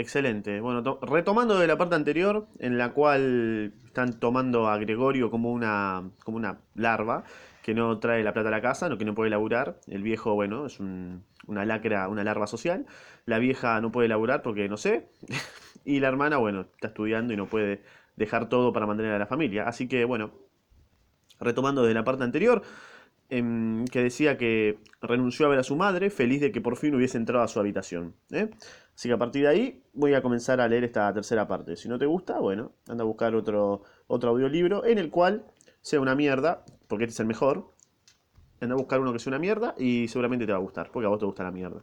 [0.00, 0.60] Excelente.
[0.60, 5.52] Bueno, to- retomando de la parte anterior, en la cual están tomando a Gregorio como
[5.52, 7.24] una, como una larva
[7.62, 9.80] que no trae la plata a la casa, no, que no puede laburar.
[9.86, 12.86] El viejo, bueno, es un- una lacra, una larva social.
[13.26, 15.08] La vieja no puede laburar porque no sé.
[15.84, 17.80] Y la hermana, bueno, está estudiando y no puede
[18.16, 19.68] dejar todo para mantener a la familia.
[19.68, 20.32] Así que, bueno,
[21.40, 22.62] retomando de la parte anterior,
[23.30, 26.94] em, que decía que renunció a ver a su madre, feliz de que por fin
[26.94, 28.14] hubiese entrado a su habitación.
[28.30, 28.50] ¿eh?
[28.94, 31.76] Así que a partir de ahí voy a comenzar a leer esta tercera parte.
[31.76, 35.44] Si no te gusta, bueno, anda a buscar otro, otro audiolibro en el cual
[35.82, 37.70] sea una mierda, porque este es el mejor.
[38.60, 41.06] Anda a buscar uno que sea una mierda y seguramente te va a gustar, porque
[41.06, 41.82] a vos te gusta la mierda.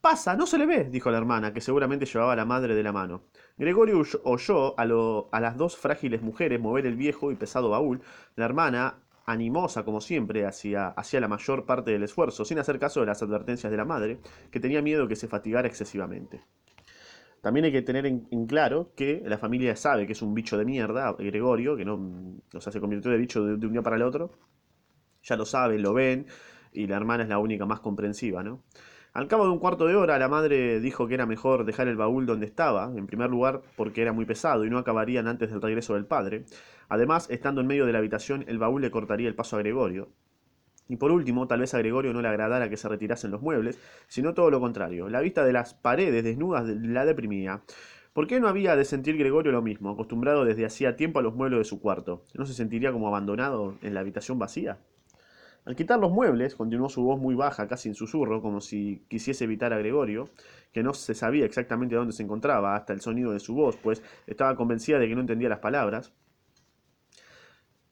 [0.00, 2.82] Pasa, no se le ve, dijo la hermana, que seguramente llevaba a la madre de
[2.82, 3.22] la mano.
[3.56, 7.70] Gregorio oy- oyó a, lo- a las dos frágiles mujeres mover el viejo y pesado
[7.70, 8.00] baúl.
[8.34, 13.06] La hermana, animosa como siempre, hacía la mayor parte del esfuerzo, sin hacer caso de
[13.06, 14.18] las advertencias de la madre,
[14.50, 16.42] que tenía miedo que se fatigara excesivamente.
[17.40, 20.56] También hay que tener en, en claro que la familia sabe que es un bicho
[20.56, 23.82] de mierda, Gregorio, que no, o sea, se convirtió de bicho de, de un día
[23.82, 24.30] para el otro.
[25.24, 26.26] Ya lo saben, lo ven,
[26.72, 28.62] y la hermana es la única más comprensiva, ¿no?
[29.14, 31.96] Al cabo de un cuarto de hora, la madre dijo que era mejor dejar el
[31.96, 35.60] baúl donde estaba, en primer lugar porque era muy pesado y no acabarían antes del
[35.60, 36.46] regreso del padre.
[36.88, 40.08] Además, estando en medio de la habitación, el baúl le cortaría el paso a Gregorio.
[40.88, 43.78] Y por último, tal vez a Gregorio no le agradara que se retirasen los muebles,
[44.08, 45.10] sino todo lo contrario.
[45.10, 47.60] La vista de las paredes desnudas la deprimía.
[48.14, 51.34] ¿Por qué no había de sentir Gregorio lo mismo, acostumbrado desde hacía tiempo a los
[51.34, 52.24] muebles de su cuarto?
[52.32, 54.78] ¿No se sentiría como abandonado en la habitación vacía?
[55.64, 59.44] Al quitar los muebles, continuó su voz muy baja, casi en susurro, como si quisiese
[59.44, 60.28] evitar a Gregorio,
[60.72, 64.02] que no se sabía exactamente dónde se encontraba, hasta el sonido de su voz, pues
[64.26, 66.12] estaba convencida de que no entendía las palabras.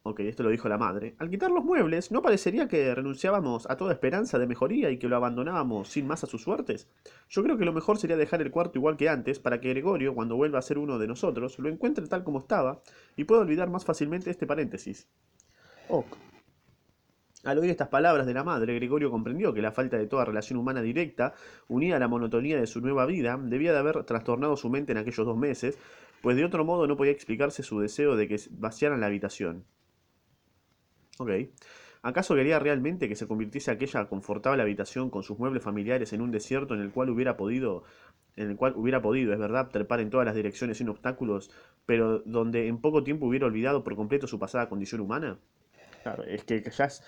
[0.03, 1.15] Ok, esto lo dijo la madre.
[1.19, 5.09] Al quitar los muebles, ¿no parecería que renunciábamos a toda esperanza de mejoría y que
[5.09, 6.89] lo abandonábamos sin más a sus suertes?
[7.29, 10.15] Yo creo que lo mejor sería dejar el cuarto igual que antes, para que Gregorio,
[10.15, 12.81] cuando vuelva a ser uno de nosotros, lo encuentre tal como estaba
[13.15, 15.07] y pueda olvidar más fácilmente este paréntesis.
[15.89, 16.30] Ok.
[17.43, 20.59] Al oír estas palabras de la madre, Gregorio comprendió que la falta de toda relación
[20.59, 21.33] humana directa,
[21.69, 24.99] unida a la monotonía de su nueva vida, debía de haber trastornado su mente en
[24.99, 25.79] aquellos dos meses,
[26.21, 29.65] pues de otro modo no podía explicarse su deseo de que vaciaran la habitación.
[31.19, 31.31] Ok.
[32.03, 36.31] ¿Acaso quería realmente que se convirtiese aquella confortable habitación con sus muebles familiares en un
[36.31, 37.85] desierto en el cual hubiera podido,
[38.37, 41.51] en el cual hubiera podido, es verdad, trepar en todas las direcciones sin obstáculos,
[41.85, 45.39] pero donde en poco tiempo hubiera olvidado por completo su pasada condición humana?
[46.03, 47.03] Claro, es que ya es,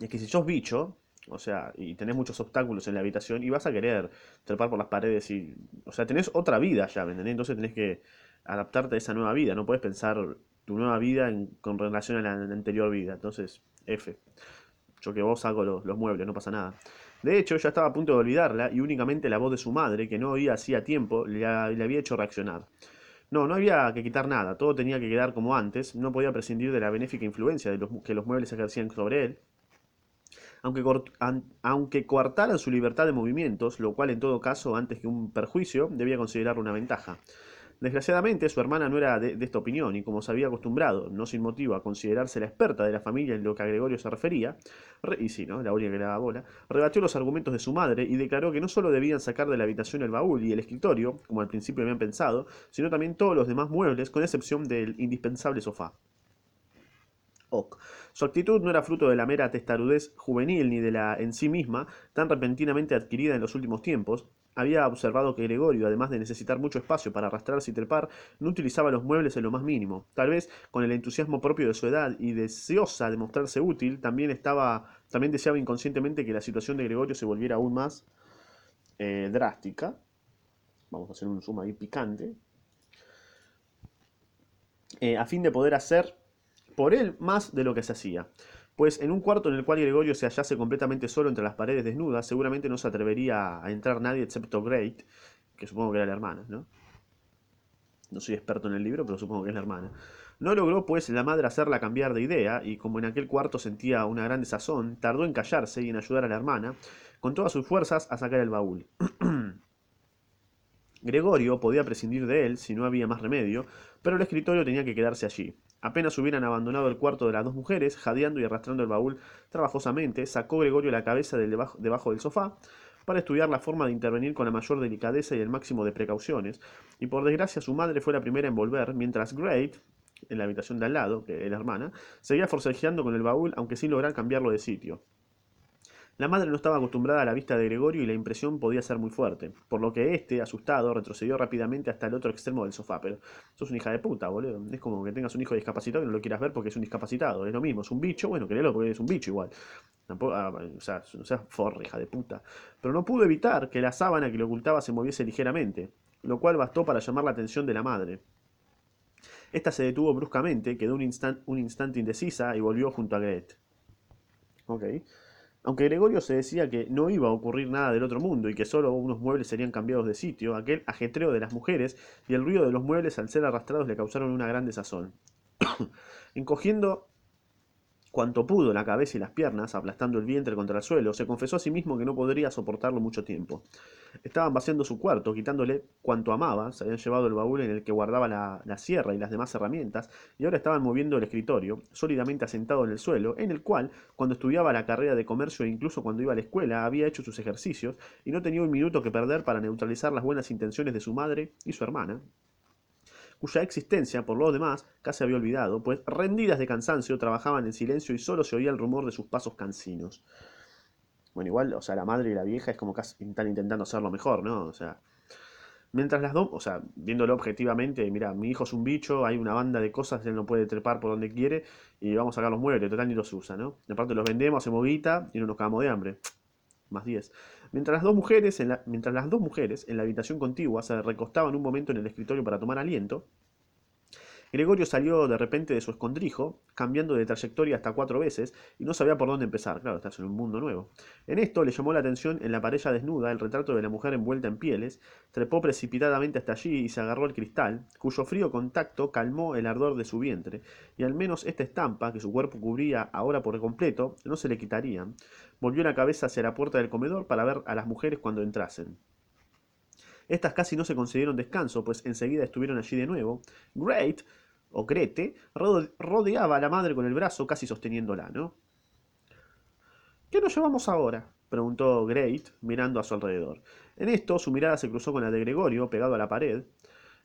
[0.00, 0.96] es que si sos bicho,
[1.28, 4.10] o sea, y tenés muchos obstáculos en la habitación y vas a querer
[4.44, 7.32] trepar por las paredes y, o sea, tenés otra vida ya, ¿me entendés?
[7.32, 8.02] Entonces tenés que
[8.44, 10.16] adaptarte a esa nueva vida, no puedes pensar
[10.64, 11.30] tu nueva vida
[11.60, 13.14] con relación a la, anterior vida.
[13.14, 14.18] Entonces, F.
[15.00, 16.74] Yo que vos hago los, los muebles, no pasa nada.
[17.22, 20.08] De hecho, ya estaba a punto de olvidarla y únicamente la voz de su madre,
[20.08, 22.66] que no oía hacía tiempo, le, le había hecho reaccionar.
[23.30, 26.72] No, no había que quitar nada, todo tenía que quedar como antes, no podía prescindir
[26.72, 29.38] de la benéfica influencia de los, que los muebles ejercían sobre él,
[30.62, 30.82] aunque,
[31.62, 32.06] aunque
[32.58, 36.60] su libertad de movimientos, lo cual en todo caso, antes que un perjuicio, debía considerarlo
[36.60, 37.18] una ventaja.
[37.80, 41.40] Desgraciadamente, su hermana no era de, esta opinión, y como se había acostumbrado, no sin
[41.40, 44.58] motivo, a considerarse la experta de la familia en lo que a Gregorio se refería,
[45.02, 45.62] re- y sí, ¿no?
[45.62, 48.60] La única que le daba bola, rebatió los argumentos de su madre y declaró que
[48.60, 51.82] no solo debían sacar de la habitación el baúl y el escritorio, como al principio
[51.82, 55.94] habían pensado, sino también todos los demás muebles, con excepción del indispensable sofá.
[57.50, 57.76] Ok.
[58.20, 61.48] Su actitud no era fruto de la mera testarudez juvenil ni de la en sí
[61.48, 64.26] misma, tan repentinamente adquirida en los últimos tiempos.
[64.54, 68.90] Había observado que Gregorio, además de necesitar mucho espacio para arrastrarse y trepar, no utilizaba
[68.90, 70.06] los muebles en lo más mínimo.
[70.12, 74.30] Tal vez con el entusiasmo propio de su edad y deseosa de mostrarse útil, también
[74.30, 78.04] estaba, también deseaba inconscientemente que la situación de Gregorio se volviera aún más
[78.98, 79.96] eh, drástica.
[80.90, 82.34] Vamos a hacer un zoom ahí picante.
[85.00, 86.19] Eh, a fin de poder hacer
[86.80, 88.30] por él más de lo que se hacía.
[88.74, 91.84] Pues en un cuarto en el cual Gregorio se hallase completamente solo entre las paredes
[91.84, 95.02] desnudas, seguramente no se atrevería a entrar nadie excepto Great,
[95.58, 96.66] que supongo que era la hermana, ¿no?
[98.10, 99.92] No soy experto en el libro, pero supongo que es la hermana.
[100.38, 104.06] No logró, pues, la madre hacerla cambiar de idea, y como en aquel cuarto sentía
[104.06, 106.76] una gran desazón, tardó en callarse y en ayudar a la hermana,
[107.20, 108.86] con todas sus fuerzas, a sacar el baúl.
[111.02, 113.66] Gregorio podía prescindir de él si no había más remedio,
[114.00, 115.54] pero el escritorio tenía que quedarse allí.
[115.82, 119.18] Apenas hubieran abandonado el cuarto de las dos mujeres, jadeando y arrastrando el baúl
[119.48, 122.58] trabajosamente, sacó Gregorio la cabeza debajo del sofá
[123.06, 126.60] para estudiar la forma de intervenir con la mayor delicadeza y el máximo de precauciones,
[126.98, 129.76] y por desgracia su madre fue la primera en volver, mientras Great,
[130.28, 133.54] en la habitación de al lado, que es la hermana, seguía forcejeando con el baúl,
[133.56, 135.02] aunque sin lograr cambiarlo de sitio.
[136.20, 138.98] La madre no estaba acostumbrada a la vista de Gregorio y la impresión podía ser
[138.98, 143.00] muy fuerte, por lo que éste, asustado, retrocedió rápidamente hasta el otro extremo del sofá.
[143.00, 143.20] Pero
[143.54, 144.60] sos una hija de puta, boludo.
[144.70, 146.82] Es como que tengas un hijo discapacitado y no lo quieras ver porque es un
[146.82, 147.46] discapacitado.
[147.46, 149.48] Es lo mismo, es un bicho, bueno, querelo porque es un bicho igual.
[150.06, 152.42] Tampoco, ah, o sea, no forra, hija de puta.
[152.82, 155.90] Pero no pudo evitar que la sábana que le ocultaba se moviese ligeramente,
[156.24, 158.20] lo cual bastó para llamar la atención de la madre.
[159.54, 161.10] Esta se detuvo bruscamente, quedó un,
[161.46, 163.56] un instante indecisa y volvió junto a Gret.
[164.66, 164.84] Ok.
[165.62, 168.64] Aunque Gregorio se decía que no iba a ocurrir nada del otro mundo y que
[168.64, 171.98] solo unos muebles serían cambiados de sitio, aquel ajetreo de las mujeres
[172.28, 175.12] y el ruido de los muebles al ser arrastrados le causaron una gran desazón.
[176.34, 177.09] Encogiendo
[178.10, 181.56] cuanto pudo la cabeza y las piernas, aplastando el vientre contra el suelo, se confesó
[181.56, 183.62] a sí mismo que no podría soportarlo mucho tiempo.
[184.24, 187.92] Estaban vaciando su cuarto, quitándole cuanto amaba, se habían llevado el baúl en el que
[187.92, 192.44] guardaba la, la, sierra y las demás herramientas, y ahora estaban moviendo el escritorio, sólidamente
[192.44, 196.02] asentado en el suelo, en el cual, cuando estudiaba la carrera de comercio e incluso
[196.02, 199.12] cuando iba a la escuela, había hecho sus ejercicios, y no tenía un minuto que
[199.12, 202.20] perder para neutralizar las buenas intenciones de su madre y su hermana,
[203.40, 208.14] cuya existencia, por lo demás, casi había olvidado, pues rendidas de cansancio trabajaban en silencio
[208.14, 210.22] y solo se oía el rumor de sus pasos cansinos.
[211.34, 214.10] Bueno, igual, o sea, la madre y la vieja es como que están intentando hacerlo
[214.10, 214.66] mejor, ¿no?
[214.66, 215.00] O sea,
[215.92, 219.54] mientras las dos, o sea, viéndolo objetivamente, mira, mi hijo es un bicho, hay una
[219.54, 221.64] banda de cosas, él no puede trepar por donde quiere
[221.98, 223.78] y vamos a sacar los muebles, total ni los usa, ¿no?
[223.86, 226.18] De aparte los vendemos, hacemos guita y no nos cagamos de hambre.
[226.90, 227.32] Más 10.
[227.72, 231.00] Mientras las, dos mujeres en la, mientras las dos mujeres en la habitación contigua se
[231.02, 233.26] recostaban un momento en el escritorio para tomar aliento,
[234.52, 238.94] Gregorio salió de repente de su escondrijo, cambiando de trayectoria hasta cuatro veces, y no
[238.94, 239.80] sabía por dónde empezar.
[239.80, 240.90] Claro, estás en un mundo nuevo.
[241.28, 244.12] En esto le llamó la atención en la pareja desnuda el retrato de la mujer
[244.12, 245.00] envuelta en pieles,
[245.30, 249.96] trepó precipitadamente hasta allí y se agarró al cristal, cuyo frío contacto calmó el ardor
[249.96, 250.62] de su vientre,
[250.96, 254.58] y al menos esta estampa, que su cuerpo cubría ahora por completo, no se le
[254.58, 255.06] quitaría.
[255.60, 258.98] Volvió la cabeza hacia la puerta del comedor para ver a las mujeres cuando entrasen.
[260.30, 263.42] Estas casi no se concedieron descanso, pues enseguida estuvieron allí de nuevo.
[263.74, 264.20] Great,
[264.72, 268.54] o Grete, rodeaba a la madre con el brazo, casi sosteniéndola, ¿no?
[270.30, 271.34] ¿Qué nos llevamos ahora?
[271.48, 273.60] preguntó Great, mirando a su alrededor.
[273.96, 276.64] En esto, su mirada se cruzó con la de Gregorio, pegado a la pared,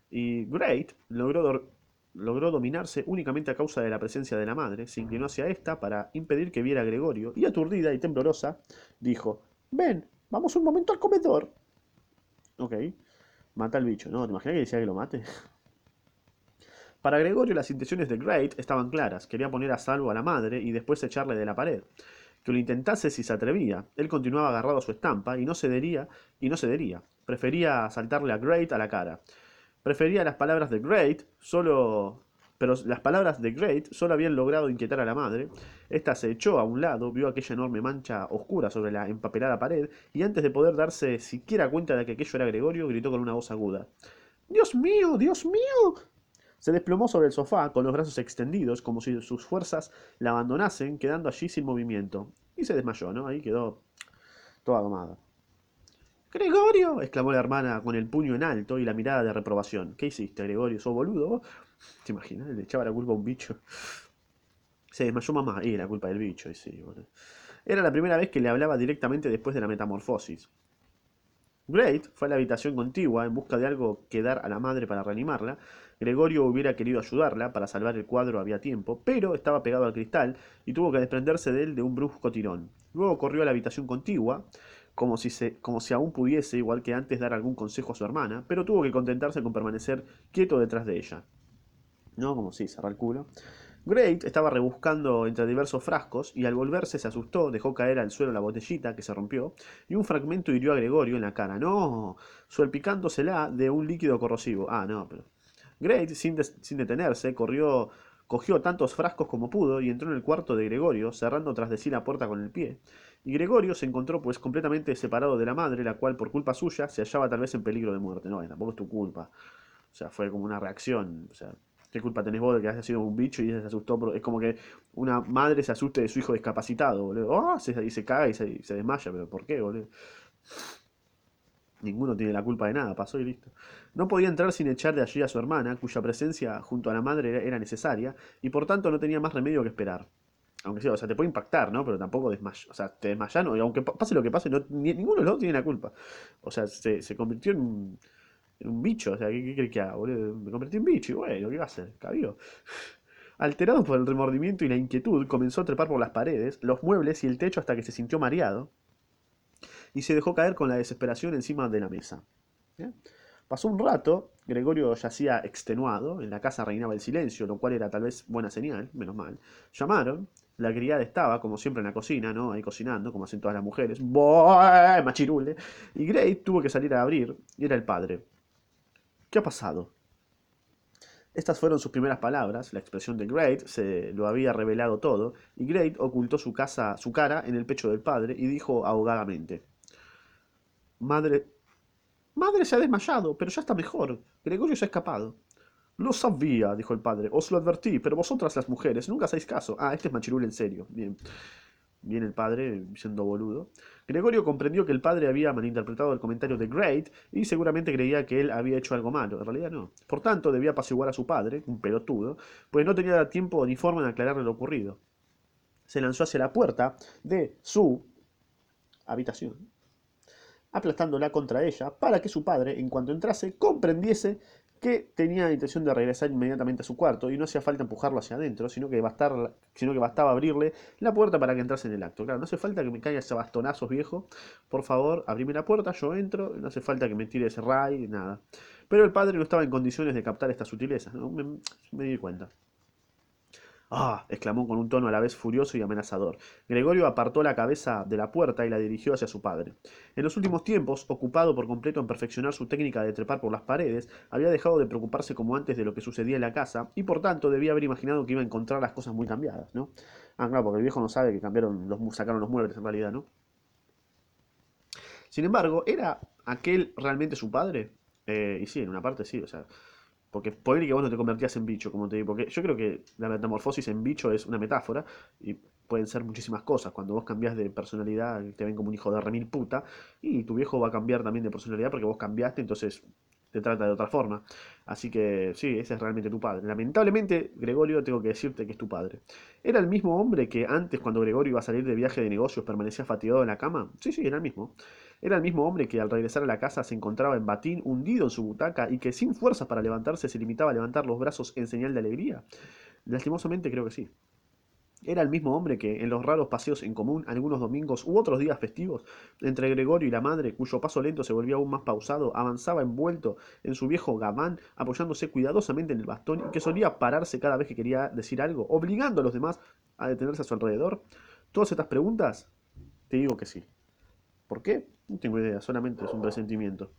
[0.09, 1.71] y Great logró,
[2.13, 5.80] logró dominarse únicamente a causa de la presencia de la madre, se inclinó hacia ésta
[5.80, 8.59] para impedir que viera a Gregorio, y aturdida y temblorosa,
[9.00, 11.53] dijo, Ven, vamos un momento al comedor.
[12.57, 12.74] Ok.
[13.53, 14.25] Mata al bicho, ¿no?
[14.25, 15.24] ¿Te imaginas que decía que lo mate?
[17.06, 19.28] Para Gregorio las intenciones de Great estaban claras.
[19.28, 21.84] Quería poner a salvo a la madre y después echarle de la pared.
[22.42, 23.86] Que lo intentase si se atrevía.
[23.96, 26.07] Él continuaba agarrado a su estampa y no cedería
[26.40, 27.04] y no cedería.
[27.24, 29.22] Prefería saltarle a Great a la cara.
[29.84, 32.24] Prefería las palabras de Great, solo
[32.57, 35.50] pero las palabras de Great solo habían logrado inquietar a la madre.
[35.92, 39.92] Esta se echó a un lado, vio aquella enorme mancha oscura sobre la empapelada pared,
[40.12, 43.34] y antes de poder darse siquiera cuenta de que aquello era Gregorio, gritó con una
[43.34, 43.86] voz aguda.
[44.50, 46.14] Dios mío, Dios mío.
[46.60, 50.98] Se desplomó sobre el sofá, con los brazos extendidos, como si sus fuerzas la abandonasen,
[50.98, 52.31] quedando allí sin movimiento.
[52.56, 53.28] Y se desmayó, ¿no?
[53.28, 53.81] Ahí quedó
[54.63, 55.18] toda domada.
[56.31, 59.96] Gregorio, exclamó la hermana con el puño en alto y la mirada de reprobación.
[59.98, 60.80] ¿Qué hiciste, Gregorio?
[60.80, 61.42] ¿Sos boludo?
[62.04, 62.50] ¿Te imaginas?
[62.50, 63.60] Le echaba la culpa a un bicho.
[64.92, 65.63] Se desmayó mamá.
[65.63, 66.84] Y la culpa del bicho, y sí,
[67.66, 70.50] Era la primera vez que le hablaba directamente después de la metamorfosis.
[71.68, 74.88] Great fue a la habitación contigua en busca de algo que dar a la madre
[74.88, 75.58] para reanimarla.
[76.00, 80.36] Gregorio hubiera querido ayudarla, para salvar el cuadro había tiempo, pero estaba pegado al cristal
[80.66, 82.70] y tuvo que desprenderse de él de un brusco tirón.
[82.94, 84.46] Luego corrió a la habitación contigua,
[84.94, 88.44] como si, como si aún pudiese, igual que antes, dar algún consejo a su hermana,
[88.48, 91.24] pero tuvo que contentarse con permanecer quieto detrás de ella.
[92.18, 92.36] ¿No?
[92.36, 93.28] Como si, cerrar el culo.
[93.86, 98.34] Great estaba rebuscando entre diversos frascos y al volverse se asustó, dejó caer al suelo
[98.34, 99.54] la botellita que se rompió
[99.88, 101.60] y un fragmento hirió a Gregorio en la cara.
[101.60, 102.18] ¡No!
[102.48, 104.68] Suelpicándosela de un líquido corrosivo.
[104.70, 105.35] Ah, no, pero.
[105.79, 107.89] Great, sin, sin detenerse, corrió,
[108.27, 111.77] cogió tantos frascos como pudo y entró en el cuarto de Gregorio, cerrando tras de
[111.77, 112.79] sí la puerta con el pie.
[113.24, 116.88] Y Gregorio se encontró pues completamente separado de la madre, la cual por culpa suya
[116.88, 118.29] se hallaba tal vez en peligro de muerte.
[118.29, 119.29] No, tampoco es tu culpa.
[119.91, 121.27] O sea, fue como una reacción.
[121.32, 121.53] O sea,
[121.91, 124.13] ¿qué culpa tenés vos de que haya sido un bicho y ella se asustó?
[124.13, 124.58] Es como que
[124.94, 127.29] una madre se asuste de su hijo discapacitado, boludo.
[127.29, 129.88] Oh, se, y se caga y se, se desmaya, pero ¿por qué, boludo?
[131.82, 133.51] Ninguno tiene la culpa de nada, pasó y listo.
[133.96, 137.02] No podía entrar sin echar de allí a su hermana, cuya presencia junto a la
[137.02, 140.08] madre era necesaria, y por tanto no tenía más remedio que esperar
[140.66, 141.86] aunque sí, o sea, te puede impactar, ¿no?
[141.86, 145.24] Pero tampoco desmayas, o sea, te desmayas, y aunque pase lo que pase, ninguno de
[145.24, 145.94] los dos tiene la culpa.
[146.42, 148.00] O sea, se, convirtió en un,
[148.60, 150.36] en un, bicho, o sea, ¿qué, qué que haga, boludo?
[150.36, 151.94] Me convertí en bicho, y bueno, ¿qué va a hacer?
[153.38, 157.24] Alterado por el remordimiento y la inquietud, comenzó a trepar por las paredes, los muebles
[157.24, 158.72] y el techo hasta que se sintió mareado.
[159.94, 162.24] y se dejó caer con la desesperación encima de la mesa.
[163.48, 167.90] Pasó un rato, Gregorio yacía extenuado, en la casa reinaba el silencio, lo cual era
[167.90, 169.38] tal vez buena señal, menos mal.
[169.74, 172.52] Llamaron, la criada estaba, como siempre, en la cocina, ¿no?
[172.52, 174.00] Ahí cocinando, como hacen todas las mujeres.
[174.02, 175.04] ¡Boy!
[175.04, 175.56] Machirule.
[175.94, 178.25] Y Gray tuvo que salir a abrir, y era el padre.
[179.30, 179.94] ¿Qué ha pasado?
[181.36, 185.66] Estas fueron sus primeras palabras, la expresión de Great se lo había revelado todo, y
[185.66, 189.66] Great ocultó su, casa, su cara en el pecho del padre y dijo ahogadamente,
[191.00, 191.54] Madre...
[192.36, 194.22] Madre se ha desmayado, pero ya está mejor.
[194.44, 195.36] Gregorio se ha escapado.
[195.98, 197.30] Lo sabía, dijo el padre.
[197.32, 199.77] Os lo advertí, pero vosotras las mujeres nunca hacéis caso.
[199.80, 200.86] Ah, este es Machirul en serio.
[200.89, 201.15] Bien.
[202.01, 203.72] Bien el padre, siendo boludo.
[204.08, 208.42] Gregorio comprendió que el padre había malinterpretado el comentario de Great y seguramente creía que
[208.42, 209.39] él había hecho algo malo.
[209.39, 209.92] En realidad no.
[210.06, 212.38] Por tanto, debía apaciguar a su padre, un pelotudo,
[212.70, 215.00] pues no tenía tiempo ni forma de aclararle lo ocurrido.
[215.86, 218.06] Se lanzó hacia la puerta de su
[219.08, 219.72] habitación,
[220.75, 224.39] aplastándola contra ella, para que su padre, en cuanto entrase, comprendiese
[224.82, 228.20] que tenía la intención de regresar inmediatamente a su cuarto y no hacía falta empujarlo
[228.20, 232.25] hacia adentro, sino que, bastaba abrirle la puerta para que entrase en el acto.
[232.25, 234.27] Claro, no hace falta que me caiga ese bastonazos viejo,
[234.67, 238.10] por favor, abrime la puerta, yo entro, no hace falta que me tire ese ray,
[238.10, 238.41] nada.
[238.89, 241.32] Pero el padre no estaba en condiciones de captar estas sutilezas, ¿no?
[241.91, 242.50] me di cuenta.
[243.98, 244.25] ¡Ah!
[244.28, 246.38] exclamó con un tono a la vez furioso y amenazador.
[246.68, 249.75] Gregorio apartó la cabeza de la puerta y la dirigió hacia su padre.
[250.18, 253.62] En los últimos tiempos, ocupado por completo en perfeccionar su técnica de trepar por las
[253.62, 257.04] paredes, había dejado de preocuparse como antes de lo que sucedía en la casa, y
[257.04, 259.92] por tanto debía haber imaginado que iba a encontrar las cosas muy cambiadas, ¿no?
[260.36, 263.14] Ah, claro, porque el viejo no sabe que cambiaron los, sacaron los muebles en realidad,
[263.14, 263.28] ¿no?
[265.30, 267.94] Sin embargo, ¿era aquel realmente su padre?
[268.28, 269.66] Eh, y sí, en una parte sí, o sea,
[270.36, 272.25] porque puede que vos no te convertías en bicho, como te digo.
[272.25, 275.06] Porque yo creo que la metamorfosis en bicho es una metáfora
[275.39, 276.92] y pueden ser muchísimas cosas.
[276.92, 279.86] Cuando vos cambias de personalidad, te ven como un hijo de remil puta.
[280.22, 283.01] Y tu viejo va a cambiar también de personalidad porque vos cambiaste, entonces
[283.50, 284.44] te trata de otra forma.
[284.86, 286.68] Así que sí, ese es realmente tu padre.
[286.68, 289.22] Lamentablemente, Gregorio, tengo que decirte que es tu padre.
[289.63, 292.65] ¿Era el mismo hombre que antes, cuando Gregorio iba a salir de viaje de negocios,
[292.65, 293.89] permanecía fatigado en la cama?
[294.01, 294.75] Sí, sí, era el mismo.
[295.25, 298.25] Era el mismo hombre que al regresar a la casa se encontraba en batín, hundido
[298.25, 301.51] en su butaca y que sin fuerzas para levantarse se limitaba a levantar los brazos
[301.55, 302.44] en señal de alegría.
[303.05, 304.08] Lastimosamente creo que sí.
[305.01, 308.38] Era el mismo hombre que, en los raros paseos en común, algunos domingos u otros
[308.38, 309.03] días festivos,
[309.41, 313.38] entre Gregorio y la madre, cuyo paso lento se volvía aún más pausado, avanzaba envuelto
[313.63, 317.67] en su viejo gamán, apoyándose cuidadosamente en el bastón y que solía pararse cada vez
[317.67, 319.60] que quería decir algo, obligando a los demás
[319.98, 321.01] a detenerse a su alrededor.
[321.51, 322.48] Todas estas preguntas,
[323.08, 323.65] te digo que sí.
[324.48, 324.88] ¿Por qué?
[325.08, 326.92] No tengo idea, solamente es un presentimiento.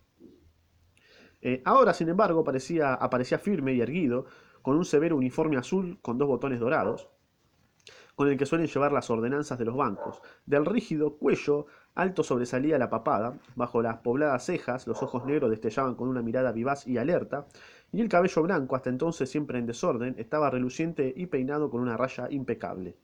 [1.41, 4.27] Eh, ahora, sin embargo, parecía, aparecía firme y erguido,
[4.63, 7.09] con un severo uniforme azul con dos botones dorados,
[8.17, 10.21] con el que suelen llevar las ordenanzas de los bancos.
[10.45, 15.95] Del rígido cuello alto sobresalía la papada, bajo las pobladas cejas los ojos negros destellaban
[15.95, 17.47] con una mirada vivaz y alerta,
[17.93, 21.97] y el cabello blanco, hasta entonces siempre en desorden, estaba reluciente y peinado con una
[21.97, 22.97] raya impecable.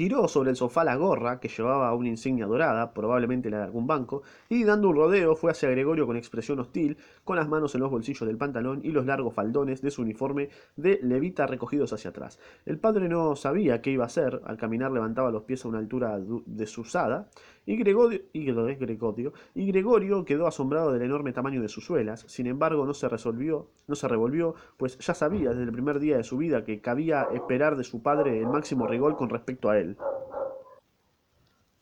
[0.00, 3.86] Tiró sobre el sofá la gorra, que llevaba una insignia dorada, probablemente la de algún
[3.86, 7.82] banco, y dando un rodeo fue hacia Gregorio con expresión hostil, con las manos en
[7.82, 12.08] los bolsillos del pantalón y los largos faldones de su uniforme de levita recogidos hacia
[12.08, 12.38] atrás.
[12.64, 15.80] El padre no sabía qué iba a hacer, al caminar levantaba los pies a una
[15.80, 17.28] altura desusada,
[17.66, 22.46] y Gregorio, y, Gregorio, y Gregorio quedó asombrado del enorme tamaño de sus suelas, sin
[22.46, 26.24] embargo no se resolvió, no se revolvió, pues ya sabía desde el primer día de
[26.24, 29.89] su vida que cabía esperar de su padre el máximo rigor con respecto a él.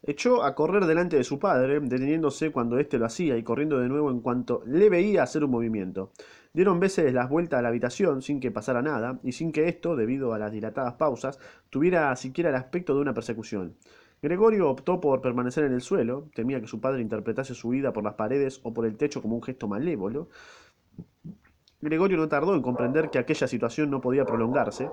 [0.02, 3.88] Echó a correr delante de su padre, deteniéndose cuando éste lo hacía y corriendo de
[3.88, 6.12] nuevo en cuanto le veía hacer un movimiento.
[6.52, 9.96] Dieron veces las vueltas a la habitación sin que pasara nada, y sin que esto,
[9.96, 11.38] debido a las dilatadas pausas,
[11.68, 13.76] tuviera siquiera el aspecto de una persecución.
[14.22, 18.02] Gregorio optó por permanecer en el suelo, temía que su padre interpretase su huida por
[18.02, 20.30] las paredes o por el techo como un gesto malévolo.
[21.80, 24.90] Gregorio no tardó en comprender que aquella situación no podía prolongarse,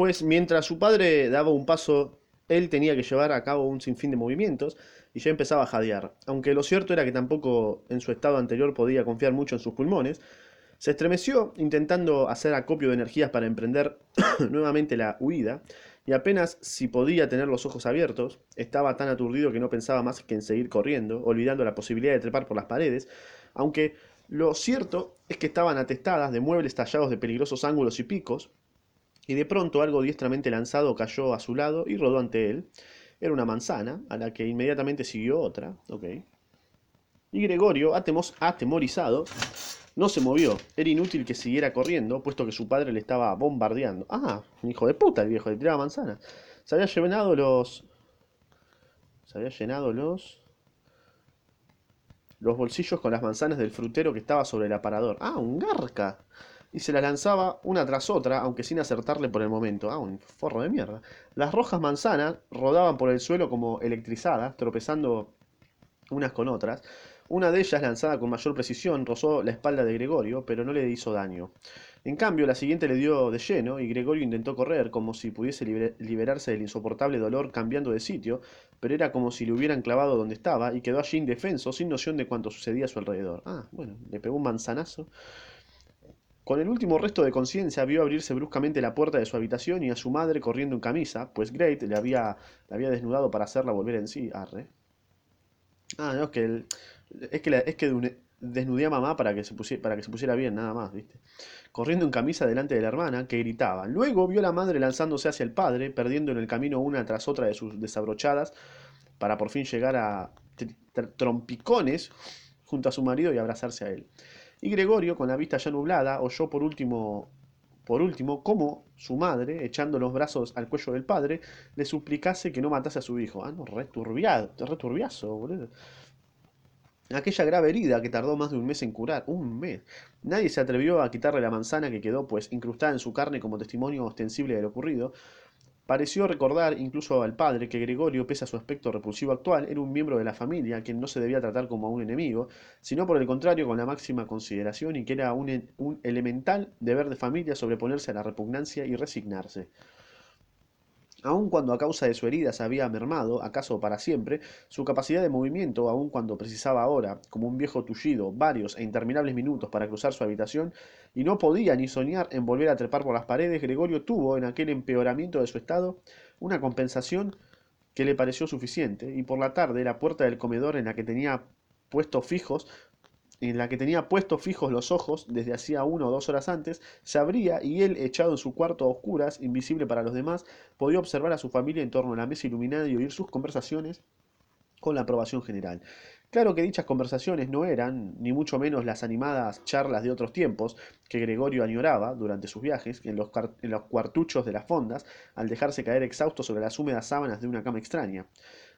[0.00, 4.10] pues mientras su padre daba un paso, él tenía que llevar a cabo un sinfín
[4.10, 4.78] de movimientos
[5.12, 6.14] y ya empezaba a jadear.
[6.24, 9.74] Aunque lo cierto era que tampoco en su estado anterior podía confiar mucho en sus
[9.74, 10.22] pulmones,
[10.78, 13.98] se estremeció intentando hacer acopio de energías para emprender
[14.50, 15.62] nuevamente la huida,
[16.06, 20.22] y apenas si podía tener los ojos abiertos, estaba tan aturdido que no pensaba más
[20.22, 23.06] que en seguir corriendo, olvidando la posibilidad de trepar por las paredes,
[23.52, 23.96] aunque
[24.28, 28.50] lo cierto es que estaban atestadas de muebles tallados de peligrosos ángulos y picos,
[29.30, 32.68] y de pronto algo diestramente lanzado cayó a su lado y rodó ante él.
[33.20, 36.02] Era una manzana, a la que inmediatamente siguió otra, ok.
[37.30, 39.24] Y Gregorio, atemorizado,
[39.94, 40.56] no se movió.
[40.76, 44.04] Era inútil que siguiera corriendo, puesto que su padre le estaba bombardeando.
[44.08, 46.18] Ah, hijo de puta el viejo, le tiraba manzanas.
[46.64, 47.84] Se había llevado los.
[49.26, 50.40] Se había llenado los
[52.40, 55.18] los bolsillos con las manzanas del frutero que estaba sobre el aparador.
[55.20, 56.18] Ah, un garca.
[56.72, 59.90] Y se las lanzaba una tras otra, aunque sin acertarle por el momento.
[59.90, 61.02] Ah, un forro de mierda.
[61.34, 65.34] Las rojas manzanas rodaban por el suelo como electrizadas, tropezando
[66.10, 66.82] unas con otras.
[67.28, 70.88] Una de ellas, lanzada con mayor precisión, rozó la espalda de Gregorio, pero no le
[70.88, 71.52] hizo daño.
[72.02, 75.94] En cambio, la siguiente le dio de lleno y Gregorio intentó correr como si pudiese
[75.98, 78.40] liberarse del insoportable dolor cambiando de sitio,
[78.80, 82.16] pero era como si le hubieran clavado donde estaba y quedó allí indefenso, sin noción
[82.16, 83.42] de cuánto sucedía a su alrededor.
[83.44, 85.06] Ah, bueno, le pegó un manzanazo.
[86.44, 89.90] Con el último resto de conciencia vio abrirse bruscamente la puerta de su habitación y
[89.90, 92.36] a su madre corriendo en camisa, pues Great le había,
[92.68, 94.30] desnudado para hacerla volver en sí.
[94.32, 94.68] Arre.
[95.98, 96.64] Ah, no, es que,
[97.30, 100.34] es que, es que desnudé a mamá para que, se pusiera, para que se pusiera
[100.34, 101.20] bien, nada más, ¿viste?
[101.72, 103.86] Corriendo en camisa delante de la hermana, que gritaba.
[103.86, 107.28] Luego vio a la madre lanzándose hacia el padre, perdiendo en el camino una tras
[107.28, 108.54] otra de sus desabrochadas,
[109.18, 110.32] para por fin llegar a
[111.16, 112.10] trompicones
[112.64, 114.06] junto a su marido y abrazarse a él.
[114.60, 117.30] Y Gregorio, con la vista ya nublada, oyó por último
[117.90, 121.40] por último, cómo su madre, echando los brazos al cuello del padre,
[121.74, 123.44] le suplicase que no matase a su hijo.
[123.44, 125.70] Ah, no, returbiado, returbiazo, boludo.
[127.12, 129.24] Aquella grave herida que tardó más de un mes en curar.
[129.26, 129.82] Un mes.
[130.22, 133.58] Nadie se atrevió a quitarle la manzana que quedó, pues, incrustada en su carne como
[133.58, 135.12] testimonio ostensible de lo ocurrido,
[135.90, 139.90] Pareció recordar incluso al padre que Gregorio, pese a su aspecto repulsivo actual, era un
[139.90, 142.46] miembro de la familia, a quien no se debía tratar como a un enemigo,
[142.80, 147.08] sino por el contrario con la máxima consideración y que era un, un elemental deber
[147.08, 149.68] de familia sobreponerse a la repugnancia y resignarse.
[151.22, 155.22] Aun cuando a causa de su herida se había mermado, acaso para siempre, su capacidad
[155.22, 159.86] de movimiento, aun cuando precisaba ahora, como un viejo tullido, varios e interminables minutos para
[159.88, 160.72] cruzar su habitación,
[161.14, 164.44] y no podía ni soñar en volver a trepar por las paredes, Gregorio tuvo, en
[164.44, 165.98] aquel empeoramiento de su estado,
[166.38, 167.36] una compensación
[167.94, 171.04] que le pareció suficiente, y por la tarde la puerta del comedor en la que
[171.04, 171.42] tenía
[171.90, 172.66] puestos fijos
[173.40, 176.82] en la que tenía puestos fijos los ojos desde hacía una o dos horas antes,
[177.02, 180.44] se abría y él, echado en su cuarto a oscuras, invisible para los demás,
[180.76, 184.02] podía observar a su familia en torno a la mesa iluminada y oír sus conversaciones
[184.80, 185.82] con la aprobación general.
[186.30, 190.76] Claro que dichas conversaciones no eran, ni mucho menos las animadas charlas de otros tiempos
[191.08, 193.30] que Gregorio añoraba durante sus viajes en los,
[193.62, 197.48] en los cuartuchos de las fondas, al dejarse caer exhausto sobre las húmedas sábanas de
[197.48, 198.26] una cama extraña.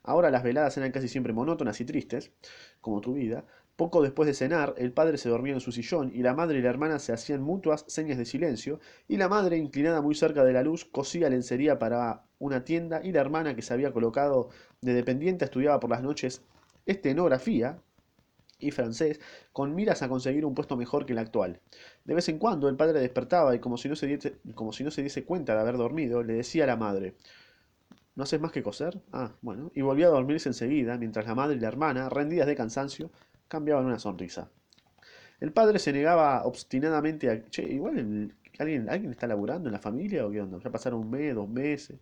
[0.03, 2.33] Ahora las veladas eran casi siempre monótonas y tristes,
[2.81, 3.45] como tu vida,
[3.77, 6.63] poco después de cenar, el padre se dormía en su sillón y la madre y
[6.63, 10.53] la hermana se hacían mutuas señas de silencio, y la madre, inclinada muy cerca de
[10.53, 14.95] la luz, cosía lencería para una tienda y la hermana, que se había colocado de
[14.95, 16.43] dependiente, estudiaba por las noches
[16.87, 17.81] estenografía
[18.59, 19.21] y francés,
[19.53, 21.61] con miras a conseguir un puesto mejor que el actual.
[22.05, 24.85] De vez en cuando el padre despertaba y como si no se diese, como si
[24.85, 27.15] no se cuenta de haber dormido, le decía a la madre,
[28.15, 29.01] ¿No haces más que coser?
[29.11, 29.71] Ah, bueno.
[29.75, 33.11] Y volvía a dormirse enseguida, mientras la madre y la hermana, rendidas de cansancio,
[33.53, 34.51] cambiaban una sonrisa.
[35.39, 37.51] El padre se negaba obstinadamente a...
[37.51, 40.59] Che, igual ¿alguien, ¿alguien está laburando en la familia o qué onda?
[40.59, 41.99] Ya pasaron un mes, dos meses.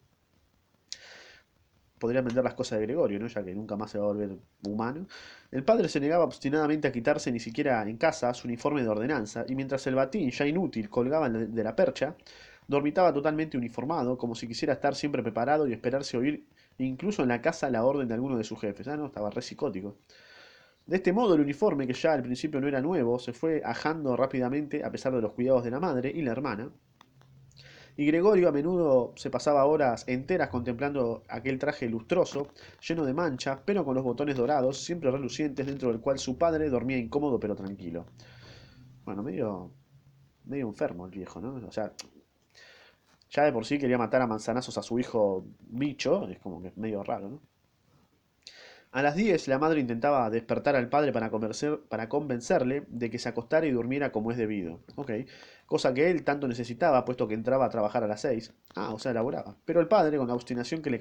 [1.98, 3.26] Podrían vender las cosas de Gregorio, ¿no?
[3.26, 4.30] Ya que nunca más se va a volver
[4.64, 5.06] humano.
[5.50, 9.44] El padre se negaba obstinadamente a quitarse ni siquiera en casa su uniforme de ordenanza,
[9.48, 12.14] y mientras el batín, ya inútil, colgaba de la percha,
[12.68, 16.46] dormitaba totalmente uniformado, como si quisiera estar siempre preparado y esperarse oír
[16.78, 18.86] incluso en la casa la orden de alguno de sus jefes.
[18.88, 19.96] Ah, no, estaba re psicótico.
[20.86, 24.16] De este modo, el uniforme, que ya al principio no era nuevo, se fue ajando
[24.16, 26.70] rápidamente a pesar de los cuidados de la madre y la hermana.
[27.96, 32.48] Y Gregorio a menudo se pasaba horas enteras contemplando aquel traje lustroso,
[32.80, 36.70] lleno de manchas, pero con los botones dorados, siempre relucientes, dentro del cual su padre
[36.70, 38.06] dormía incómodo pero tranquilo.
[39.04, 39.70] Bueno, medio,
[40.44, 41.54] medio enfermo el viejo, ¿no?
[41.66, 41.92] O sea,
[43.28, 46.72] ya de por sí quería matar a manzanazos a su hijo bicho, es como que
[46.76, 47.49] medio raro, ¿no?
[48.92, 51.30] A las 10 la madre intentaba despertar al padre para,
[51.88, 54.80] para convencerle de que se acostara y durmiera como es debido.
[54.96, 55.12] Ok.
[55.66, 58.52] Cosa que él tanto necesitaba, puesto que entraba a trabajar a las 6.
[58.74, 59.56] Ah, o sea, elaboraba.
[59.64, 60.98] Pero el padre, con la obstinación que le,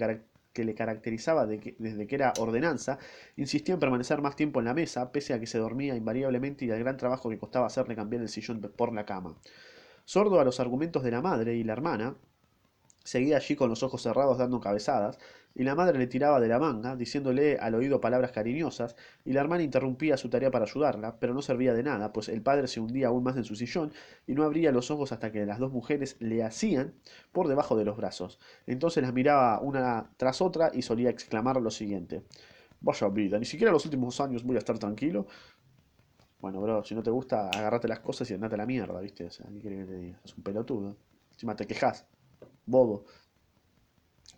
[0.54, 3.00] que le caracterizaba desde que era ordenanza,
[3.38, 6.72] insistía en permanecer más tiempo en la mesa, pese a que se dormía invariablemente y
[6.72, 9.36] al gran trabajo que costaba hacerle cambiar el sillón por la cama.
[10.06, 12.16] Sordo a los argumentos de la madre y la hermana,
[13.10, 15.18] seguía allí con los ojos cerrados dando cabezadas,
[15.56, 18.96] y la madre le tiraba de la manga, diciéndole al oído palabras cariñosas,
[19.26, 22.44] y la hermana interrumpía su tarea para ayudarla, pero no servía de nada, pues el
[22.44, 23.92] padre se hundía aún más en su sillón
[24.28, 26.94] y no abría los ojos hasta que las dos mujeres le hacían
[27.32, 28.40] por debajo de los brazos.
[28.68, 32.24] Entonces las miraba una tras otra y solía exclamar lo siguiente.
[32.80, 35.26] Vaya vida, ni siquiera los últimos años voy a estar tranquilo.
[36.40, 39.26] Bueno, bro, si no te gusta, agárrate las cosas y andate a la mierda, ¿viste?
[39.26, 40.20] O sea, ¿qué que te diga?
[40.24, 40.96] Es un pelotudo.
[41.32, 42.06] Encima te quejas.
[42.70, 43.06] Bobo.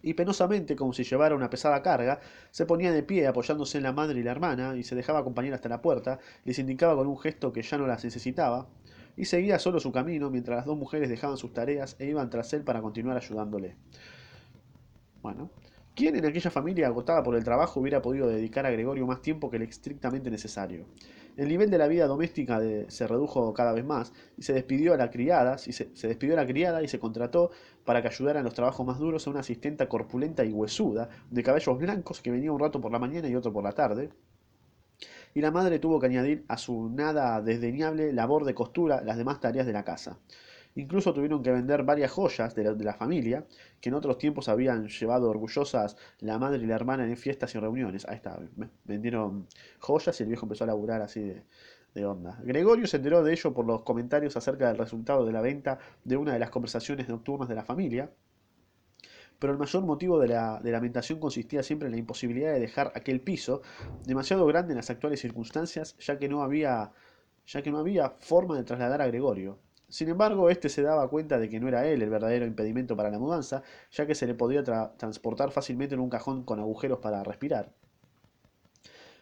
[0.04, 2.20] y penosamente, como si llevara una pesada carga,
[2.52, 5.54] se ponía de pie apoyándose en la madre y la hermana, y se dejaba acompañar
[5.54, 8.68] hasta la puerta, les indicaba con un gesto que ya no las necesitaba,
[9.16, 12.54] y seguía solo su camino mientras las dos mujeres dejaban sus tareas e iban tras
[12.54, 13.76] él para continuar ayudándole.
[15.22, 15.52] Bueno,
[15.96, 19.50] ¿quién en aquella familia agotada por el trabajo hubiera podido dedicar a Gregorio más tiempo
[19.52, 20.88] que el estrictamente necesario?
[21.38, 24.98] El nivel de la vida doméstica se redujo cada vez más y se despidió a
[24.98, 27.52] la criada, y se, despidió a la criada y se contrató
[27.86, 31.44] para que ayudara en los trabajos más duros a una asistenta corpulenta y huesuda, de
[31.44, 34.10] cabellos blancos, que venía un rato por la mañana y otro por la tarde.
[35.34, 39.40] Y la madre tuvo que añadir a su nada desdeñable labor de costura las demás
[39.40, 40.20] tareas de la casa.
[40.76, 43.46] Incluso tuvieron que vender varias joyas de la, familia,
[43.82, 47.60] que en otros tiempos habían llevado orgullosas la madre y la hermana en fiestas y
[47.60, 48.08] reuniones.
[48.08, 48.40] Ahí está,
[48.86, 49.48] vendieron
[49.80, 51.44] joyas y el viejo empezó a laburar así de,
[51.94, 52.40] de onda.
[52.44, 56.18] Gregorio se enteró de ello por los comentarios acerca del resultado de la venta de
[56.18, 58.10] una de las conversaciones nocturnas de la familia,
[59.40, 62.92] pero el mayor motivo de la, de lamentación consistía siempre en la imposibilidad de dejar
[62.96, 63.64] aquel piso,
[64.06, 66.92] demasiado grande en las actuales circunstancias, ya que no había,
[67.48, 69.58] ya que no había forma de trasladar a Gregorio.
[69.92, 73.12] Sin embargo, este se daba cuenta de que no era él el verdadero impedimento para
[73.12, 77.22] la mudanza, ya que se le podía transportar fácilmente en un cajón con agujeros para
[77.26, 77.74] respirar.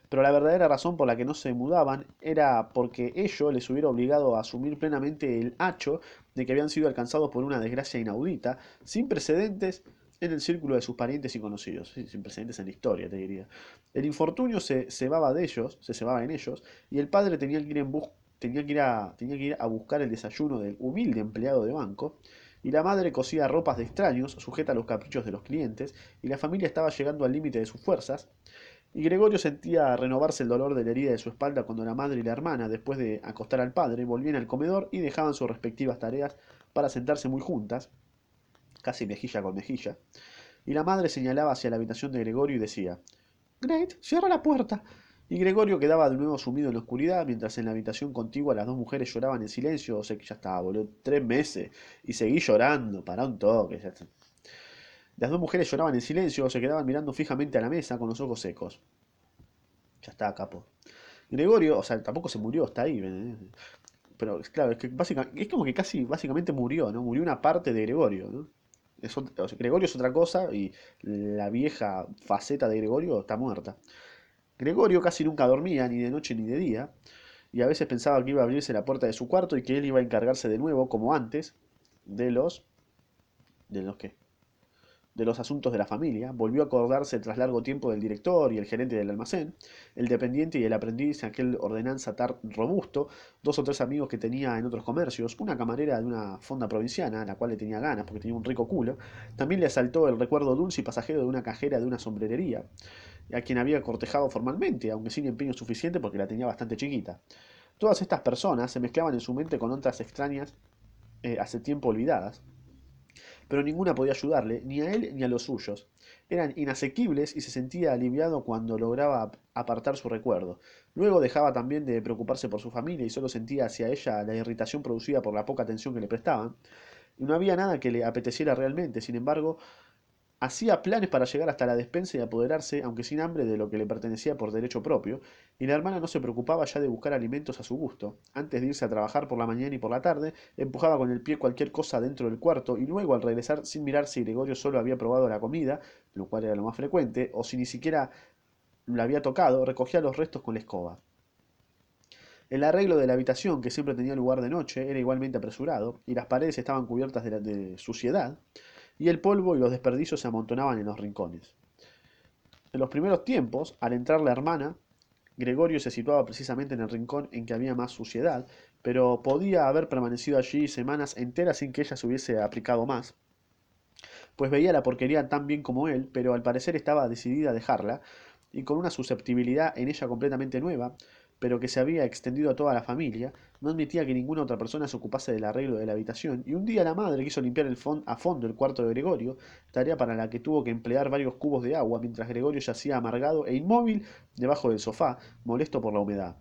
[0.10, 3.90] Pero la verdadera razón por la que no se mudaban era porque ello les hubiera
[3.90, 6.02] obligado a asumir plenamente el hacho
[6.36, 9.84] de que habían sido alcanzados por una desgracia inaudita, sin precedentes
[10.22, 13.48] en el círculo de sus parientes y conocidos, sin precedentes en la historia, te diría.
[13.92, 17.70] El infortunio se cebaba de ellos, se cebaba en ellos, y el padre tenía que
[17.70, 21.20] ir en busca tenía que, ir a, que ir a buscar el desayuno del humilde
[21.20, 22.18] empleado de banco,
[22.64, 26.28] y la madre cosía ropas de extraños, sujeta a los caprichos de los clientes, y
[26.28, 28.30] la familia estaba llegando al límite de sus fuerzas,
[28.94, 32.20] y Gregorio sentía renovarse el dolor de la herida de su espalda cuando la madre
[32.20, 36.00] y la hermana, después de acostar al padre, volvían al comedor y dejaban sus respectivas
[36.00, 36.36] tareas
[36.74, 37.92] para sentarse muy juntas,
[38.82, 39.98] casi mejilla con mejilla,
[40.66, 43.00] y la madre señalaba hacia la habitación de Gregorio y decía,
[43.62, 44.84] Great, cierra la puerta.
[45.30, 48.66] Y Gregorio quedaba de nuevo sumido en la oscuridad, mientras en la habitación contigua las
[48.66, 50.00] dos mujeres lloraban en silencio.
[50.00, 51.72] O sea que ya estaba, boludo, tres meses.
[52.04, 53.80] Y seguí llorando, para un toque.
[55.18, 58.10] Las dos mujeres lloraban en silencio o se quedaban mirando fijamente a la mesa con
[58.10, 58.82] los ojos secos.
[60.02, 60.66] Ya está, capo.
[61.30, 63.00] Gregorio, o sea, tampoco se murió, está ahí.
[63.04, 63.36] ¿eh?
[64.18, 67.04] Pero claro, es que básicamente, es como que casi básicamente murió, ¿no?
[67.04, 68.50] Murió una parte de Gregorio, ¿no?
[69.58, 73.78] Gregorio es otra cosa y la vieja faceta de Gregorio está muerta.
[74.60, 76.92] Gregorio casi nunca dormía, ni de noche ni de día,
[77.54, 79.78] y a veces pensaba que iba a abrirse la puerta de su cuarto y que
[79.78, 81.56] él iba a encargarse de nuevo, como antes,
[82.06, 82.66] de los...
[83.70, 84.19] ¿De los qué?
[85.20, 88.58] De los asuntos de la familia, volvió a acordarse tras largo tiempo del director y
[88.58, 89.54] el gerente del almacén,
[89.96, 93.10] el dependiente y el aprendiz, aquel ordenanza tar robusto,
[93.44, 97.22] dos o tres amigos que tenía en otros comercios, una camarera de una fonda provinciana,
[97.22, 98.98] a la cual le tenía ganas porque tenía un rico culo,
[99.36, 102.64] también le asaltó el recuerdo dulce y pasajero de una cajera de una sombrerería,
[103.34, 107.20] a quien había cortejado formalmente, aunque sin empeño suficiente porque la tenía bastante chiquita.
[107.78, 110.54] Todas estas personas se mezclaban en su mente con otras extrañas
[111.22, 112.42] eh, hace tiempo olvidadas,
[113.48, 115.88] pero ninguna podía ayudarle, ni a él ni a los suyos.
[116.30, 120.60] Eran inasequibles y se sentía aliviado cuando lograba apartar su recuerdo.
[120.94, 124.84] Luego dejaba también de preocuparse por su familia y solo sentía hacia ella la irritación
[124.84, 126.56] producida por la poca atención que le prestaban.
[127.18, 129.58] Y no había nada que le apeteciera realmente, sin embargo,
[130.42, 133.78] Hacía planes para llegar hasta la despensa y apoderarse, aunque sin hambre, de lo que
[133.78, 135.20] le pertenecía por derecho propio,
[135.58, 138.20] y la hermana no se preocupaba ya de buscar alimentos a su gusto.
[138.34, 141.22] Antes de irse a trabajar por la mañana y por la tarde, empujaba con el
[141.22, 144.80] pie cualquier cosa dentro del cuarto y luego al regresar sin mirar si Gregorio solo
[144.80, 145.82] había probado la comida,
[146.14, 148.10] lo cual era lo más frecuente, o si ni siquiera
[148.86, 151.00] lo había tocado, recogía los restos con la escoba.
[152.50, 156.14] El arreglo de la habitación, que siempre tenía lugar de noche, era igualmente apresurado, y
[156.14, 158.40] las paredes estaban cubiertas de, de suciedad,
[159.00, 161.56] y el polvo y los desperdicios se amontonaban en los rincones.
[162.72, 164.76] En los primeros tiempos, al entrar la hermana,
[165.38, 168.46] Gregorio se situaba precisamente en el rincón en que había más suciedad,
[168.82, 173.16] pero podía haber permanecido allí semanas enteras sin que ella se hubiese aplicado más,
[174.36, 178.02] pues veía la porquería tan bien como él, pero al parecer estaba decidida a dejarla,
[178.52, 180.96] y con una susceptibilidad en ella completamente nueva,
[181.40, 184.88] pero que se había extendido a toda la familia, no admitía que ninguna otra persona
[184.88, 187.68] se ocupase del arreglo de la habitación, y un día la madre quiso limpiar
[188.06, 189.38] a fondo el cuarto de Gregorio,
[189.72, 193.46] tarea para la que tuvo que emplear varios cubos de agua, mientras Gregorio yacía amargado
[193.46, 196.38] e inmóvil debajo del sofá, molesto por la humedad.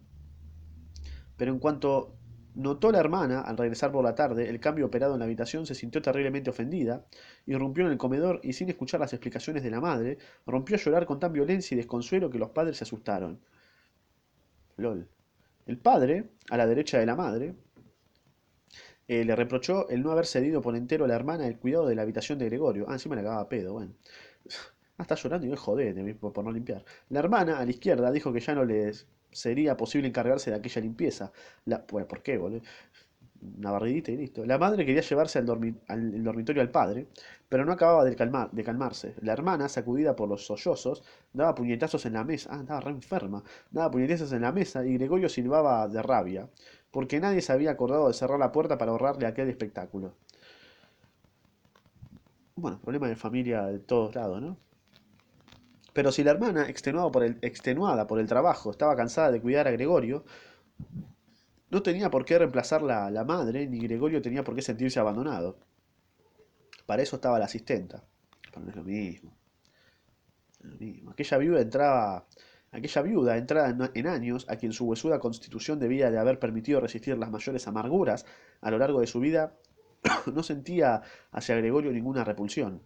[1.37, 2.17] Pero en cuanto
[2.57, 5.77] notó la hermana, al regresar por la tarde, el cambio operado en la habitación, se
[5.77, 7.07] sintió terriblemente ofendida,
[7.47, 11.07] irrumpió en el comedor y sin escuchar las explicaciones de la madre, rompió a llorar
[11.07, 13.41] con tan violencia y desconsuelo que los padres se asustaron.
[14.79, 15.07] LOL.
[15.67, 17.55] El padre, a la derecha de la madre,
[19.09, 21.95] eh, le reprochó el no haber cedido por entero a la hermana el cuidado de
[21.95, 22.87] la habitación de Gregorio.
[22.89, 23.93] Ah, encima le acababa pedo, bueno.
[24.99, 26.85] Ah, está llorando y me jodé por no limpiar.
[27.09, 30.83] La hermana, a la izquierda, dijo que ya no les sería posible encargarse de aquella
[30.83, 31.33] limpieza.
[31.65, 32.63] La, pues, ¿por qué, boludo?
[33.41, 34.45] Una barridita y listo.
[34.45, 37.07] La madre quería llevarse al, dormitorio al padre,
[37.49, 39.15] pero no acababa de, calmar, de calmarse.
[39.23, 42.51] La hermana, sacudida por los sollozos, daba puñetazos en la mesa.
[42.53, 43.45] Ah, estaba re enferma.
[43.71, 46.49] Daba puñetazos en la mesa y Gregorio silbaba de rabia,
[46.91, 50.15] porque nadie se había acordado de cerrar la puerta para ahorrarle aquel espectáculo.
[52.57, 54.57] Bueno, problema de familia de todos lados, ¿no?
[55.93, 59.69] Pero si la hermana, extenuada por, el, extenuada por el trabajo, estaba cansada de cuidar
[59.69, 60.25] a Gregorio,
[61.71, 65.59] no tenía por qué reemplazarla a la madre, ni Gregorio tenía por qué sentirse abandonado.
[66.87, 68.03] Para eso estaba la asistenta.
[68.43, 69.37] Pero no es lo mismo.
[71.11, 72.27] Aquella viuda entraba.
[72.71, 77.17] Aquella viuda, entrada en años, a quien su huesuda constitución debía de haber permitido resistir
[77.17, 78.27] las mayores amarguras
[78.61, 79.55] a lo largo de su vida,
[80.35, 82.83] no sentía hacia Gregorio ninguna repulsión.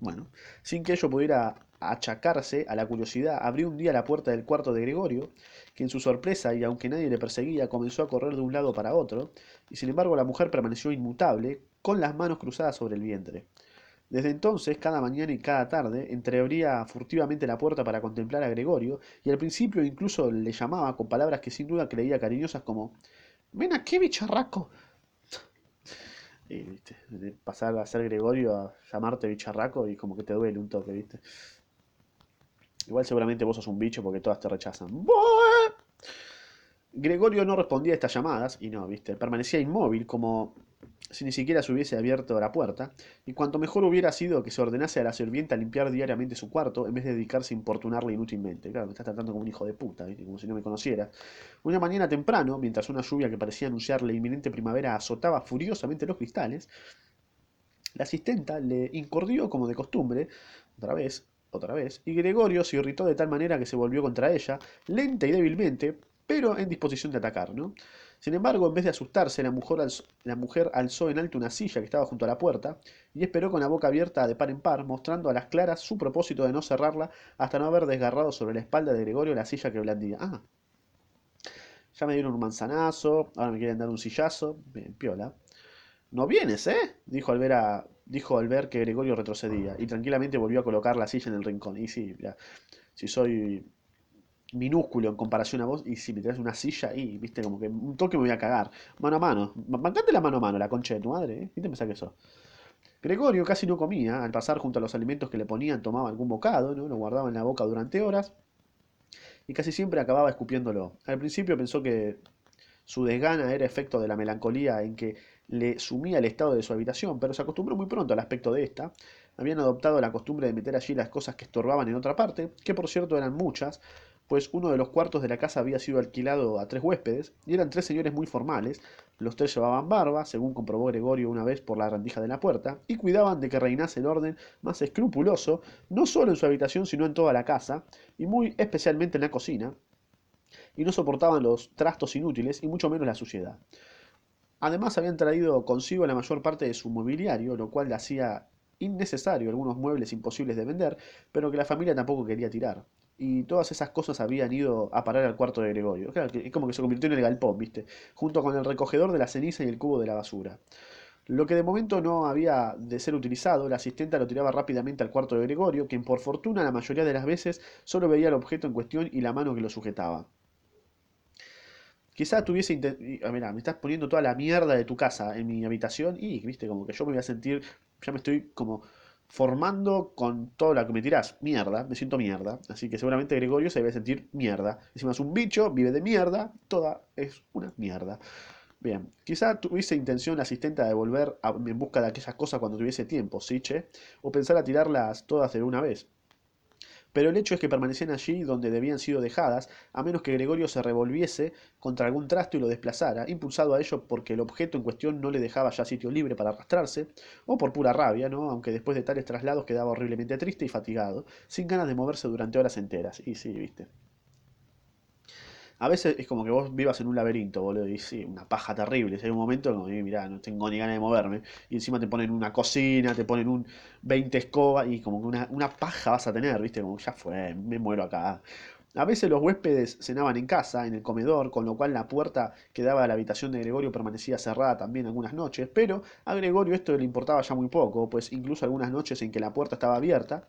[0.00, 0.28] Bueno,
[0.62, 1.54] sin que ello pudiera
[1.90, 5.30] achacarse a la curiosidad, abrió un día la puerta del cuarto de Gregorio,
[5.74, 8.72] que en su sorpresa, y aunque nadie le perseguía, comenzó a correr de un lado
[8.72, 9.32] para otro,
[9.70, 13.46] y sin embargo la mujer permaneció inmutable, con las manos cruzadas sobre el vientre.
[14.10, 19.00] Desde entonces, cada mañana y cada tarde, entreabría furtivamente la puerta para contemplar a Gregorio,
[19.24, 22.92] y al principio incluso le llamaba con palabras que sin duda creía cariñosas como
[23.52, 24.70] Ven aquí, bicharraco.
[26.48, 26.96] Y, ¿viste?
[27.44, 31.20] Pasar a ser Gregorio a llamarte bicharraco y como que te duele un toque, ¿viste?
[32.86, 34.88] Igual seguramente vos sos un bicho porque todas te rechazan.
[36.92, 40.54] Gregorio no respondía a estas llamadas y no, viste, permanecía inmóvil como
[41.12, 42.92] si ni siquiera se hubiese abierto la puerta,
[43.26, 46.86] y cuanto mejor hubiera sido que se ordenase a la sirvienta limpiar diariamente su cuarto,
[46.86, 48.70] en vez de dedicarse a importunarle inútilmente.
[48.70, 51.10] Claro, me estás tratando como un hijo de puta, como si no me conociera.
[51.64, 56.16] Una mañana temprano, mientras una lluvia que parecía anunciar la inminente primavera azotaba furiosamente los
[56.16, 56.68] cristales,
[57.94, 60.28] la asistenta le incordió como de costumbre,
[60.78, 64.32] otra vez, otra vez, y Gregorio se irritó de tal manera que se volvió contra
[64.32, 67.74] ella, lenta y débilmente, pero en disposición de atacar, ¿no?
[68.18, 71.50] Sin embargo, en vez de asustarse, la mujer, alzó, la mujer alzó en alto una
[71.50, 72.78] silla que estaba junto a la puerta
[73.14, 75.98] y esperó con la boca abierta de par en par, mostrando a las claras su
[75.98, 79.72] propósito de no cerrarla hasta no haber desgarrado sobre la espalda de Gregorio la silla
[79.72, 80.16] que blandía.
[80.20, 80.42] Ah,
[81.98, 84.56] ya me dieron un manzanazo, ahora me quieren dar un sillazo.
[84.66, 85.32] Bien, piola.
[86.12, 86.96] No vienes, ¿eh?
[87.06, 90.96] Dijo al ver a, dijo al ver que Gregorio retrocedía, y tranquilamente volvió a colocar
[90.96, 91.76] la silla en el rincón.
[91.78, 92.14] Y sí,
[92.94, 93.66] si soy
[94.52, 97.68] minúsculo en comparación a vos, y si me traes una silla y, viste, como que
[97.68, 98.70] un toque me voy a cagar.
[98.98, 99.54] Mano a mano.
[99.68, 101.50] Mancate la mano a mano, la concha de tu madre, ¿eh?
[101.54, 102.14] ¿Qué te pensás que eso?
[103.02, 106.28] Gregorio casi no comía, al pasar junto a los alimentos que le ponían tomaba algún
[106.28, 106.88] bocado, ¿no?
[106.88, 108.34] lo guardaba en la boca durante horas,
[109.46, 110.98] y casi siempre acababa escupiéndolo.
[111.06, 112.18] Al principio pensó que
[112.84, 115.16] su desgana era efecto de la melancolía en que
[115.52, 118.64] le sumía el estado de su habitación, pero se acostumbró muy pronto al aspecto de
[118.64, 118.92] esta.
[119.36, 122.74] Habían adoptado la costumbre de meter allí las cosas que estorbaban en otra parte, que
[122.74, 123.82] por cierto eran muchas,
[124.28, 127.52] pues uno de los cuartos de la casa había sido alquilado a tres huéspedes, y
[127.52, 128.80] eran tres señores muy formales,
[129.18, 132.78] los tres llevaban barba, según comprobó Gregorio una vez por la rendija de la puerta,
[132.86, 135.60] y cuidaban de que reinase el orden más escrupuloso,
[135.90, 137.84] no solo en su habitación, sino en toda la casa,
[138.16, 139.74] y muy especialmente en la cocina,
[140.76, 143.58] y no soportaban los trastos inútiles, y mucho menos la suciedad.
[144.62, 148.46] Además habían traído consigo la mayor parte de su mobiliario, lo cual le hacía
[148.78, 150.96] innecesario algunos muebles imposibles de vender,
[151.32, 152.84] pero que la familia tampoco quería tirar.
[153.18, 156.12] Y todas esas cosas habían ido a parar al cuarto de Gregorio.
[156.12, 157.86] Claro, es como que se convirtió en el galpón, ¿viste?
[158.14, 160.60] Junto con el recogedor de la ceniza y el cubo de la basura.
[161.26, 165.10] Lo que de momento no había de ser utilizado, la asistenta lo tiraba rápidamente al
[165.10, 168.68] cuarto de Gregorio, quien por fortuna la mayoría de las veces solo veía el objeto
[168.68, 170.28] en cuestión y la mano que lo sujetaba.
[172.14, 172.80] Quizá tuviese...
[173.24, 176.40] Ah, mira, me estás poniendo toda la mierda de tu casa en mi habitación y,
[176.40, 177.62] viste, como que yo me voy a sentir...
[178.04, 178.82] Ya me estoy como
[179.28, 181.36] formando con todo lo que me tirás.
[181.40, 182.60] Mierda, me siento mierda.
[182.68, 184.78] Así que seguramente Gregorio se debe sentir mierda.
[184.94, 188.18] Encima es un bicho, vive de mierda, toda es una mierda.
[188.80, 193.04] Bien, quizá tuviese intención la asistente de volver en busca de aquellas cosas cuando tuviese
[193.06, 193.86] tiempo, ¿sí, che?
[194.22, 196.08] O pensar a tirarlas todas de una vez.
[197.12, 200.68] Pero el hecho es que permanecían allí donde debían sido dejadas, a menos que Gregorio
[200.68, 204.84] se revolviese contra algún trasto y lo desplazara, impulsado a ello porque el objeto en
[204.84, 207.08] cuestión no le dejaba ya sitio libre para arrastrarse,
[207.46, 208.50] o por pura rabia, ¿no?
[208.50, 212.58] aunque después de tales traslados quedaba horriblemente triste y fatigado, sin ganas de moverse durante
[212.58, 213.22] horas enteras.
[213.26, 213.88] Y sí, viste.
[215.78, 218.74] A veces es como que vos vivas en un laberinto, boludo, y sí, una paja
[218.74, 219.18] terrible.
[219.18, 221.42] Si hay un momento como, mirá, no tengo ni ganas de moverme.
[221.70, 223.66] Y encima te ponen una cocina, te ponen un
[224.02, 227.54] 20 escobas y como que una, una paja vas a tener, viste, como ya fue,
[227.54, 228.40] me muero acá.
[228.94, 232.52] A veces los huéspedes cenaban en casa, en el comedor, con lo cual la puerta
[232.74, 236.74] que daba a la habitación de Gregorio permanecía cerrada también algunas noches, pero a Gregorio
[236.74, 239.96] esto le importaba ya muy poco, pues incluso algunas noches en que la puerta estaba
[239.96, 240.46] abierta,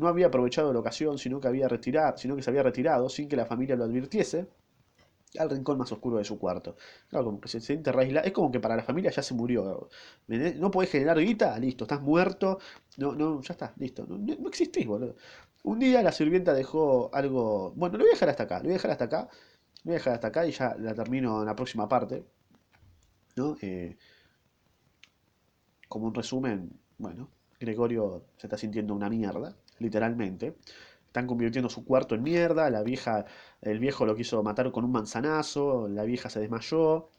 [0.00, 3.28] no había aprovechado la ocasión, sino que, había retirado, sino que se había retirado sin
[3.28, 4.48] que la familia lo advirtiese
[5.38, 6.76] al rincón más oscuro de su cuarto.
[7.08, 8.26] Claro, como que se siente aislado.
[8.26, 9.88] Es como que para la familia ya se murió.
[10.26, 12.58] No podés generar guita, listo, estás muerto.
[12.96, 14.06] No, no, ya está, listo.
[14.08, 15.14] No, no existís, boludo.
[15.62, 17.72] Un día la sirvienta dejó algo.
[17.76, 18.56] Bueno, lo voy a dejar hasta acá.
[18.58, 19.28] Lo voy a dejar hasta acá.
[19.84, 22.24] Lo voy a dejar hasta acá y ya la termino en la próxima parte.
[23.62, 23.96] Eh,
[25.88, 30.56] como un resumen, bueno, Gregorio se está sintiendo una mierda, literalmente.
[31.06, 32.70] Están convirtiendo su cuarto en mierda.
[32.70, 33.26] La vieja,
[33.62, 35.88] el viejo lo quiso matar con un manzanazo.
[35.88, 37.10] La vieja se desmayó.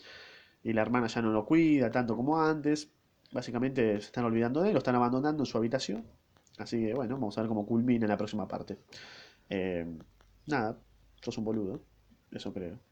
[0.63, 2.91] Y la hermana ya no lo cuida tanto como antes.
[3.31, 6.05] Básicamente se están olvidando de él, lo están abandonando en su habitación.
[6.57, 8.77] Así que bueno, vamos a ver cómo culmina la próxima parte.
[9.49, 9.85] Eh,
[10.47, 10.77] nada,
[11.21, 11.81] sos un boludo,
[12.31, 12.90] eso creo.